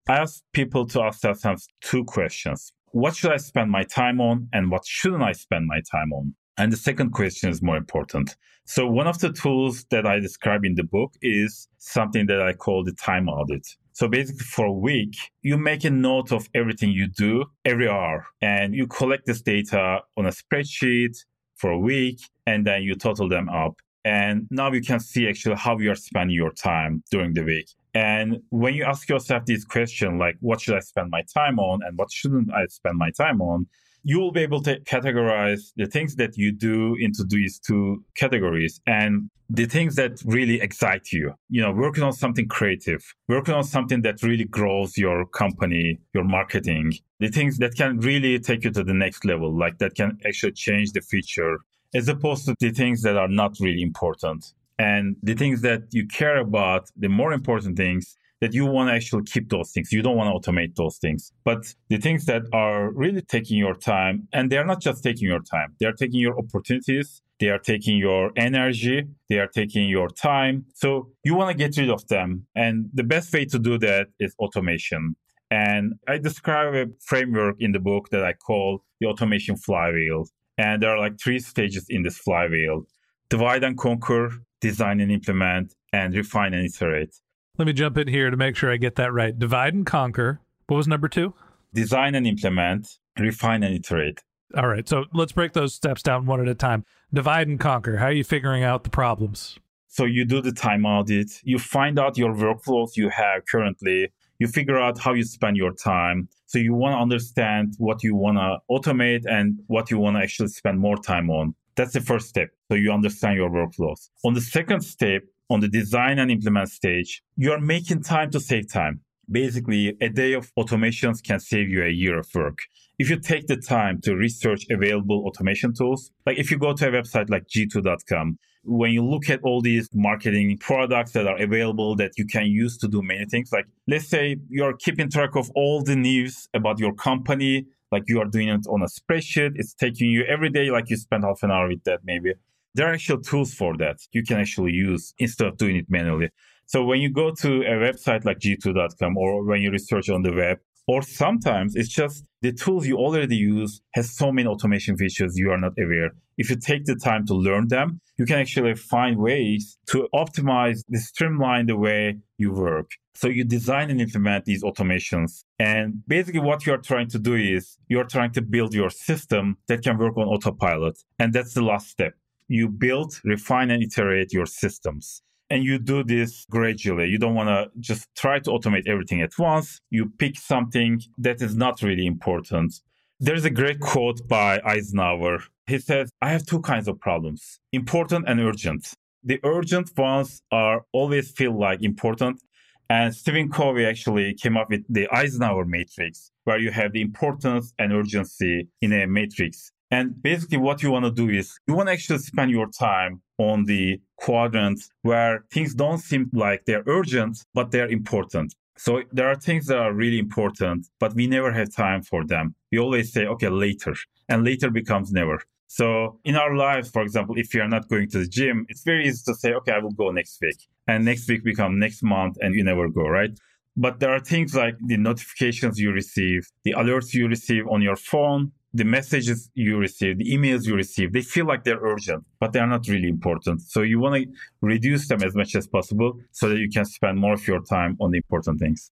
I 0.07 0.17
ask 0.17 0.41
people 0.53 0.85
to 0.87 1.01
ask 1.01 1.19
themselves 1.19 1.67
two 1.81 2.05
questions 2.05 2.71
what 2.91 3.15
should 3.15 3.31
I 3.31 3.37
spend 3.37 3.69
my 3.69 3.83
time 3.83 4.19
on 4.19 4.49
and 4.51 4.71
what 4.71 4.83
shouldn't 4.85 5.21
I 5.21 5.33
spend 5.33 5.67
my 5.67 5.81
time 5.91 6.11
on? 6.11 6.33
And 6.57 6.71
the 6.71 6.77
second 6.77 7.11
question 7.11 7.49
is 7.49 7.61
more 7.61 7.77
important. 7.77 8.35
So 8.65 8.87
one 8.87 9.05
of 9.05 9.19
the 9.19 9.31
tools 9.31 9.85
that 9.91 10.07
I 10.07 10.19
describe 10.19 10.65
in 10.65 10.75
the 10.75 10.83
book 10.83 11.13
is 11.21 11.67
something 11.77 12.25
that 12.27 12.41
I 12.41 12.53
call 12.53 12.83
the 12.83 12.93
time 12.93 13.29
audit. 13.29 13.67
So 13.99 14.07
basically 14.07 14.45
for 14.45 14.65
a 14.65 14.71
week, 14.71 15.17
you 15.41 15.57
make 15.57 15.83
a 15.83 15.89
note 15.89 16.31
of 16.31 16.47
everything 16.55 16.89
you 16.91 17.07
do 17.07 17.43
every 17.65 17.89
hour 17.89 18.25
and 18.41 18.73
you 18.73 18.87
collect 18.87 19.25
this 19.25 19.41
data 19.41 19.99
on 20.15 20.25
a 20.25 20.29
spreadsheet 20.29 21.17
for 21.57 21.71
a 21.71 21.77
week 21.77 22.21
and 22.47 22.65
then 22.65 22.83
you 22.83 22.95
total 22.95 23.27
them 23.27 23.49
up. 23.49 23.75
And 24.05 24.47
now 24.51 24.71
you 24.71 24.79
can 24.81 25.01
see 25.01 25.27
actually 25.27 25.57
how 25.57 25.77
you 25.79 25.91
are 25.91 25.95
spending 25.95 26.33
your 26.33 26.53
time 26.53 27.03
during 27.11 27.33
the 27.33 27.43
week. 27.43 27.67
And 27.93 28.37
when 28.51 28.73
you 28.73 28.85
ask 28.85 29.09
yourself 29.09 29.43
these 29.45 29.65
questions, 29.65 30.17
like 30.17 30.37
what 30.39 30.61
should 30.61 30.75
I 30.75 30.79
spend 30.79 31.09
my 31.09 31.23
time 31.33 31.59
on 31.59 31.81
and 31.83 31.97
what 31.97 32.09
shouldn't 32.09 32.53
I 32.53 32.67
spend 32.67 32.97
my 32.97 33.11
time 33.11 33.41
on, 33.41 33.67
you 34.03 34.19
will 34.19 34.31
be 34.31 34.41
able 34.41 34.61
to 34.63 34.79
categorize 34.81 35.71
the 35.75 35.85
things 35.85 36.15
that 36.15 36.37
you 36.37 36.51
do 36.51 36.95
into 36.99 37.23
these 37.23 37.59
two 37.59 38.03
categories 38.15 38.79
and 38.87 39.29
the 39.49 39.65
things 39.65 39.95
that 39.95 40.21
really 40.25 40.61
excite 40.61 41.11
you. 41.11 41.33
You 41.49 41.61
know, 41.61 41.71
working 41.71 42.03
on 42.03 42.13
something 42.13 42.47
creative, 42.47 43.03
working 43.27 43.53
on 43.53 43.63
something 43.63 44.01
that 44.03 44.21
really 44.21 44.45
grows 44.45 44.97
your 44.97 45.25
company, 45.25 45.99
your 46.13 46.23
marketing, 46.23 46.93
the 47.19 47.29
things 47.29 47.57
that 47.57 47.75
can 47.75 47.99
really 47.99 48.39
take 48.39 48.63
you 48.63 48.71
to 48.71 48.83
the 48.83 48.93
next 48.93 49.25
level, 49.25 49.57
like 49.57 49.79
that 49.79 49.95
can 49.95 50.17
actually 50.25 50.53
change 50.53 50.91
the 50.91 51.01
future, 51.01 51.57
as 51.93 52.07
opposed 52.07 52.45
to 52.45 52.55
the 52.59 52.71
things 52.71 53.01
that 53.01 53.17
are 53.17 53.27
not 53.27 53.57
really 53.59 53.81
important. 53.81 54.53
And 54.77 55.17
the 55.21 55.33
things 55.33 55.61
that 55.63 55.81
you 55.91 56.07
care 56.07 56.37
about, 56.37 56.87
the 56.95 57.09
more 57.09 57.33
important 57.33 57.75
things, 57.75 58.15
that 58.41 58.53
you 58.53 58.65
want 58.65 58.89
to 58.89 58.93
actually 58.93 59.23
keep 59.23 59.49
those 59.49 59.71
things. 59.71 59.91
You 59.91 60.01
don't 60.01 60.15
want 60.15 60.43
to 60.43 60.51
automate 60.51 60.75
those 60.75 60.97
things. 60.97 61.31
But 61.43 61.73
the 61.89 61.97
things 61.97 62.25
that 62.25 62.43
are 62.53 62.91
really 62.91 63.21
taking 63.21 63.57
your 63.57 63.75
time, 63.75 64.27
and 64.33 64.51
they're 64.51 64.65
not 64.65 64.81
just 64.81 65.03
taking 65.03 65.27
your 65.27 65.41
time, 65.41 65.75
they 65.79 65.85
are 65.85 65.93
taking 65.93 66.19
your 66.19 66.37
opportunities, 66.37 67.21
they 67.39 67.49
are 67.49 67.59
taking 67.59 67.97
your 67.97 68.31
energy, 68.35 69.03
they 69.29 69.39
are 69.39 69.47
taking 69.47 69.89
your 69.89 70.09
time. 70.09 70.65
So 70.73 71.09
you 71.23 71.35
want 71.35 71.51
to 71.51 71.57
get 71.57 71.77
rid 71.77 71.89
of 71.89 72.07
them. 72.07 72.45
And 72.55 72.89
the 72.93 73.03
best 73.03 73.33
way 73.33 73.45
to 73.45 73.59
do 73.59 73.77
that 73.79 74.07
is 74.19 74.35
automation. 74.39 75.15
And 75.51 75.93
I 76.07 76.17
describe 76.17 76.75
a 76.75 76.85
framework 77.03 77.55
in 77.59 77.71
the 77.71 77.79
book 77.79 78.09
that 78.11 78.23
I 78.23 78.33
call 78.33 78.83
the 78.99 79.07
automation 79.07 79.57
flywheel. 79.57 80.25
And 80.57 80.83
there 80.83 80.91
are 80.91 80.99
like 80.99 81.19
three 81.19 81.39
stages 81.39 81.85
in 81.89 82.03
this 82.03 82.17
flywheel 82.17 82.83
divide 83.29 83.63
and 83.63 83.77
conquer, 83.77 84.31
design 84.59 84.99
and 84.99 85.11
implement, 85.11 85.73
and 85.93 86.15
refine 86.15 86.53
and 86.53 86.65
iterate. 86.65 87.15
Let 87.59 87.65
me 87.65 87.73
jump 87.73 87.97
in 87.97 88.07
here 88.07 88.29
to 88.29 88.37
make 88.37 88.55
sure 88.55 88.71
I 88.71 88.77
get 88.77 88.95
that 88.95 89.11
right. 89.11 89.37
Divide 89.37 89.73
and 89.73 89.85
conquer. 89.85 90.39
What 90.67 90.77
was 90.77 90.87
number 90.87 91.09
two? 91.09 91.33
Design 91.73 92.15
and 92.15 92.25
implement, 92.25 92.99
refine 93.17 93.63
and 93.63 93.75
iterate. 93.75 94.23
All 94.55 94.69
right. 94.69 94.87
So 94.87 95.03
let's 95.13 95.33
break 95.33 95.51
those 95.51 95.73
steps 95.73 96.01
down 96.01 96.25
one 96.25 96.39
at 96.39 96.47
a 96.47 96.55
time. 96.55 96.85
Divide 97.13 97.49
and 97.49 97.59
conquer. 97.59 97.97
How 97.97 98.05
are 98.05 98.13
you 98.13 98.23
figuring 98.23 98.63
out 98.63 98.85
the 98.85 98.89
problems? 98.89 99.59
So 99.89 100.05
you 100.05 100.23
do 100.23 100.41
the 100.41 100.53
time 100.53 100.85
audit, 100.85 101.31
you 101.43 101.59
find 101.59 101.99
out 101.99 102.17
your 102.17 102.33
workflows 102.33 102.95
you 102.95 103.09
have 103.09 103.41
currently, 103.51 104.09
you 104.37 104.47
figure 104.47 104.79
out 104.79 104.97
how 104.97 105.13
you 105.13 105.23
spend 105.23 105.57
your 105.57 105.73
time. 105.73 106.29
So 106.45 106.59
you 106.59 106.73
want 106.73 106.93
to 106.93 106.99
understand 106.99 107.73
what 107.77 108.03
you 108.03 108.15
want 108.15 108.37
to 108.37 108.59
automate 108.71 109.25
and 109.29 109.59
what 109.67 109.91
you 109.91 109.99
want 109.99 110.15
to 110.15 110.23
actually 110.23 110.47
spend 110.47 110.79
more 110.79 110.95
time 110.95 111.29
on. 111.29 111.55
That's 111.75 111.91
the 111.91 111.99
first 111.99 112.29
step. 112.29 112.51
So 112.71 112.75
you 112.75 112.93
understand 112.93 113.35
your 113.35 113.49
workflows. 113.49 114.09
On 114.23 114.33
the 114.33 114.41
second 114.41 114.81
step, 114.81 115.23
on 115.49 115.59
the 115.59 115.67
design 115.67 116.19
and 116.19 116.31
implement 116.31 116.69
stage, 116.69 117.21
you 117.35 117.51
are 117.51 117.59
making 117.59 118.03
time 118.03 118.31
to 118.31 118.39
save 118.39 118.71
time. 118.71 119.01
Basically, 119.31 119.95
a 120.01 120.09
day 120.09 120.33
of 120.33 120.51
automations 120.57 121.23
can 121.23 121.39
save 121.39 121.69
you 121.69 121.83
a 121.83 121.89
year 121.89 122.19
of 122.19 122.27
work. 122.33 122.59
If 122.97 123.09
you 123.09 123.19
take 123.19 123.47
the 123.47 123.57
time 123.57 124.01
to 124.01 124.15
research 124.15 124.65
available 124.69 125.23
automation 125.25 125.73
tools, 125.73 126.11
like 126.25 126.37
if 126.37 126.51
you 126.51 126.57
go 126.57 126.73
to 126.73 126.87
a 126.87 126.91
website 126.91 127.29
like 127.29 127.47
g2.com, 127.47 128.37
when 128.63 128.91
you 128.91 129.05
look 129.05 129.29
at 129.29 129.39
all 129.43 129.61
these 129.61 129.89
marketing 129.93 130.57
products 130.57 131.13
that 131.13 131.27
are 131.27 131.37
available 131.41 131.95
that 131.95 132.11
you 132.17 132.25
can 132.25 132.47
use 132.47 132.77
to 132.79 132.87
do 132.87 133.01
many 133.01 133.25
things, 133.25 133.51
like 133.53 133.65
let's 133.87 134.07
say 134.07 134.37
you're 134.49 134.75
keeping 134.75 135.09
track 135.09 135.35
of 135.35 135.49
all 135.55 135.81
the 135.81 135.95
news 135.95 136.49
about 136.53 136.79
your 136.79 136.93
company 136.93 137.65
like 137.91 138.03
you 138.07 138.19
are 138.19 138.25
doing 138.25 138.49
it 138.49 138.67
on 138.67 138.81
a 138.81 138.85
spreadsheet. 138.85 139.51
It's 139.55 139.73
taking 139.73 140.09
you 140.09 140.23
every 140.25 140.49
day, 140.49 140.69
like 140.69 140.89
you 140.89 140.97
spend 140.97 141.23
half 141.23 141.41
an 141.43 141.51
hour 141.51 141.67
with 141.67 141.83
that 141.85 142.01
maybe. 142.03 142.33
There 142.75 142.87
are 142.87 142.93
actual 142.93 143.21
tools 143.21 143.53
for 143.53 143.75
that 143.77 143.97
you 144.11 144.23
can 144.23 144.39
actually 144.39 144.71
use 144.71 145.13
instead 145.17 145.47
of 145.47 145.57
doing 145.57 145.77
it 145.77 145.85
manually. 145.89 146.29
So 146.65 146.83
when 146.83 147.01
you 147.01 147.11
go 147.11 147.31
to 147.31 147.61
a 147.61 147.75
website 147.85 148.25
like 148.25 148.39
g2.com 148.39 149.17
or 149.17 149.43
when 149.43 149.61
you 149.61 149.71
research 149.71 150.09
on 150.09 150.21
the 150.21 150.31
web, 150.31 150.59
or 150.87 151.01
sometimes 151.03 151.75
it's 151.75 151.89
just 151.89 152.25
the 152.41 152.51
tools 152.51 152.87
you 152.87 152.97
already 152.97 153.35
use 153.35 153.81
has 153.93 154.15
so 154.15 154.31
many 154.31 154.47
automation 154.47 154.97
features 154.97 155.37
you 155.37 155.51
are 155.51 155.57
not 155.57 155.73
aware. 155.79 156.11
If 156.37 156.49
you 156.49 156.55
take 156.55 156.85
the 156.85 156.95
time 156.95 157.25
to 157.27 157.35
learn 157.35 157.67
them, 157.67 158.01
you 158.17 158.25
can 158.25 158.39
actually 158.39 158.73
find 158.75 159.17
ways 159.17 159.77
to 159.87 160.07
optimize, 160.15 160.79
the 160.87 160.99
streamline 160.99 161.67
the 161.67 161.77
way 161.77 162.17
you 162.37 162.51
work. 162.51 162.91
So 163.13 163.27
you 163.27 163.43
design 163.43 163.91
and 163.91 164.01
implement 164.01 164.45
these 164.45 164.63
automations. 164.63 165.43
And 165.59 166.01
basically 166.07 166.39
what 166.39 166.65
you're 166.65 166.77
trying 166.77 167.09
to 167.09 167.19
do 167.19 167.35
is 167.35 167.77
you're 167.87 168.05
trying 168.15 168.31
to 168.33 168.41
build 168.41 168.73
your 168.73 168.89
system 168.89 169.57
that 169.67 169.83
can 169.83 169.97
work 169.97 170.17
on 170.17 170.27
autopilot. 170.27 170.97
And 171.19 171.33
that's 171.33 171.53
the 171.53 171.61
last 171.61 171.89
step. 171.89 172.13
You 172.49 172.67
build, 172.67 173.21
refine, 173.23 173.71
and 173.71 173.81
iterate 173.81 174.33
your 174.33 174.45
systems. 174.45 175.21
And 175.49 175.63
you 175.63 175.79
do 175.79 176.03
this 176.03 176.45
gradually. 176.49 177.07
You 177.07 177.17
don't 177.17 177.35
want 177.35 177.49
to 177.49 177.71
just 177.79 178.07
try 178.15 178.39
to 178.39 178.49
automate 178.49 178.87
everything 178.87 179.21
at 179.21 179.37
once. 179.39 179.79
You 179.89 180.11
pick 180.19 180.37
something 180.37 181.01
that 181.17 181.41
is 181.41 181.55
not 181.55 181.81
really 181.81 182.05
important. 182.05 182.73
There's 183.19 183.45
a 183.45 183.49
great 183.49 183.79
quote 183.79 184.27
by 184.27 184.61
Eisenhower. 184.65 185.39
He 185.67 185.79
says, 185.79 186.11
I 186.21 186.31
have 186.31 186.45
two 186.45 186.61
kinds 186.61 186.87
of 186.87 186.99
problems 186.99 187.59
important 187.71 188.25
and 188.27 188.39
urgent. 188.39 188.93
The 189.23 189.39
urgent 189.43 189.91
ones 189.97 190.41
are 190.51 190.85
always 190.93 191.31
feel 191.31 191.57
like 191.57 191.83
important. 191.83 192.41
And 192.89 193.13
Stephen 193.13 193.51
Covey 193.51 193.85
actually 193.85 194.33
came 194.33 194.57
up 194.57 194.69
with 194.71 194.81
the 194.89 195.07
Eisenhower 195.11 195.65
matrix, 195.65 196.31
where 196.45 196.57
you 196.57 196.71
have 196.71 196.93
the 196.93 197.01
importance 197.01 197.73
and 197.77 197.93
urgency 197.93 198.67
in 198.81 198.93
a 198.93 199.05
matrix. 199.05 199.71
And 199.91 200.21
basically, 200.21 200.57
what 200.57 200.83
you 200.83 200.91
want 200.91 201.05
to 201.05 201.11
do 201.11 201.29
is 201.29 201.57
you 201.67 201.73
want 201.73 201.87
to 201.87 201.93
actually 201.93 202.19
spend 202.19 202.51
your 202.51 202.67
time 202.67 203.21
on 203.37 203.65
the 203.65 203.99
quadrant 204.17 204.81
where 205.01 205.45
things 205.51 205.73
don't 205.73 205.97
seem 205.97 206.29
like 206.33 206.65
they're 206.65 206.83
urgent, 206.85 207.43
but 207.53 207.71
they're 207.71 207.87
important. 207.87 208.53
So 208.77 209.03
there 209.11 209.27
are 209.27 209.35
things 209.35 209.65
that 209.67 209.77
are 209.77 209.93
really 209.93 210.19
important, 210.19 210.87
but 210.99 211.13
we 211.13 211.27
never 211.27 211.51
have 211.51 211.73
time 211.73 212.01
for 212.01 212.25
them. 212.25 212.55
We 212.71 212.79
always 212.79 213.11
say, 213.11 213.25
okay, 213.25 213.49
later, 213.49 213.95
and 214.29 214.45
later 214.45 214.69
becomes 214.69 215.11
never. 215.11 215.41
So 215.67 216.19
in 216.23 216.35
our 216.35 216.55
lives, 216.55 216.89
for 216.89 217.01
example, 217.01 217.35
if 217.37 217.53
you 217.53 217.61
are 217.61 217.67
not 217.67 217.89
going 217.89 218.09
to 218.11 218.19
the 218.19 218.27
gym, 218.27 218.65
it's 218.69 218.83
very 218.83 219.07
easy 219.07 219.21
to 219.25 219.35
say, 219.35 219.53
okay, 219.53 219.73
I 219.73 219.79
will 219.79 219.91
go 219.91 220.11
next 220.11 220.39
week. 220.41 220.57
And 220.87 221.05
next 221.05 221.27
week 221.27 221.43
become 221.43 221.77
next 221.77 222.01
month 222.01 222.37
and 222.41 222.55
you 222.55 222.63
never 222.63 222.89
go, 222.89 223.03
right? 223.07 223.31
But 223.75 223.99
there 223.99 224.11
are 224.11 224.19
things 224.19 224.55
like 224.55 224.75
the 224.83 224.97
notifications 224.97 225.79
you 225.79 225.91
receive, 225.91 226.47
the 226.63 226.73
alerts 226.73 227.13
you 227.13 227.27
receive 227.27 227.67
on 227.67 227.81
your 227.81 227.95
phone, 227.95 228.51
the 228.73 228.83
messages 228.83 229.49
you 229.55 229.77
receive, 229.77 230.17
the 230.17 230.31
emails 230.31 230.65
you 230.65 230.75
receive, 230.75 231.11
they 231.11 231.21
feel 231.21 231.45
like 231.45 231.63
they're 231.63 231.81
urgent, 231.81 232.23
but 232.39 232.53
they're 232.53 232.67
not 232.67 232.87
really 232.87 233.07
important. 233.07 233.61
So 233.61 233.81
you 233.81 233.99
want 233.99 234.23
to 234.23 234.29
reduce 234.61 235.07
them 235.07 235.23
as 235.23 235.35
much 235.35 235.55
as 235.55 235.67
possible 235.67 236.19
so 236.31 236.49
that 236.49 236.57
you 236.57 236.69
can 236.69 236.85
spend 236.85 237.17
more 237.17 237.33
of 237.33 237.47
your 237.47 237.61
time 237.63 237.97
on 237.99 238.11
the 238.11 238.17
important 238.17 238.59
things. 238.59 238.91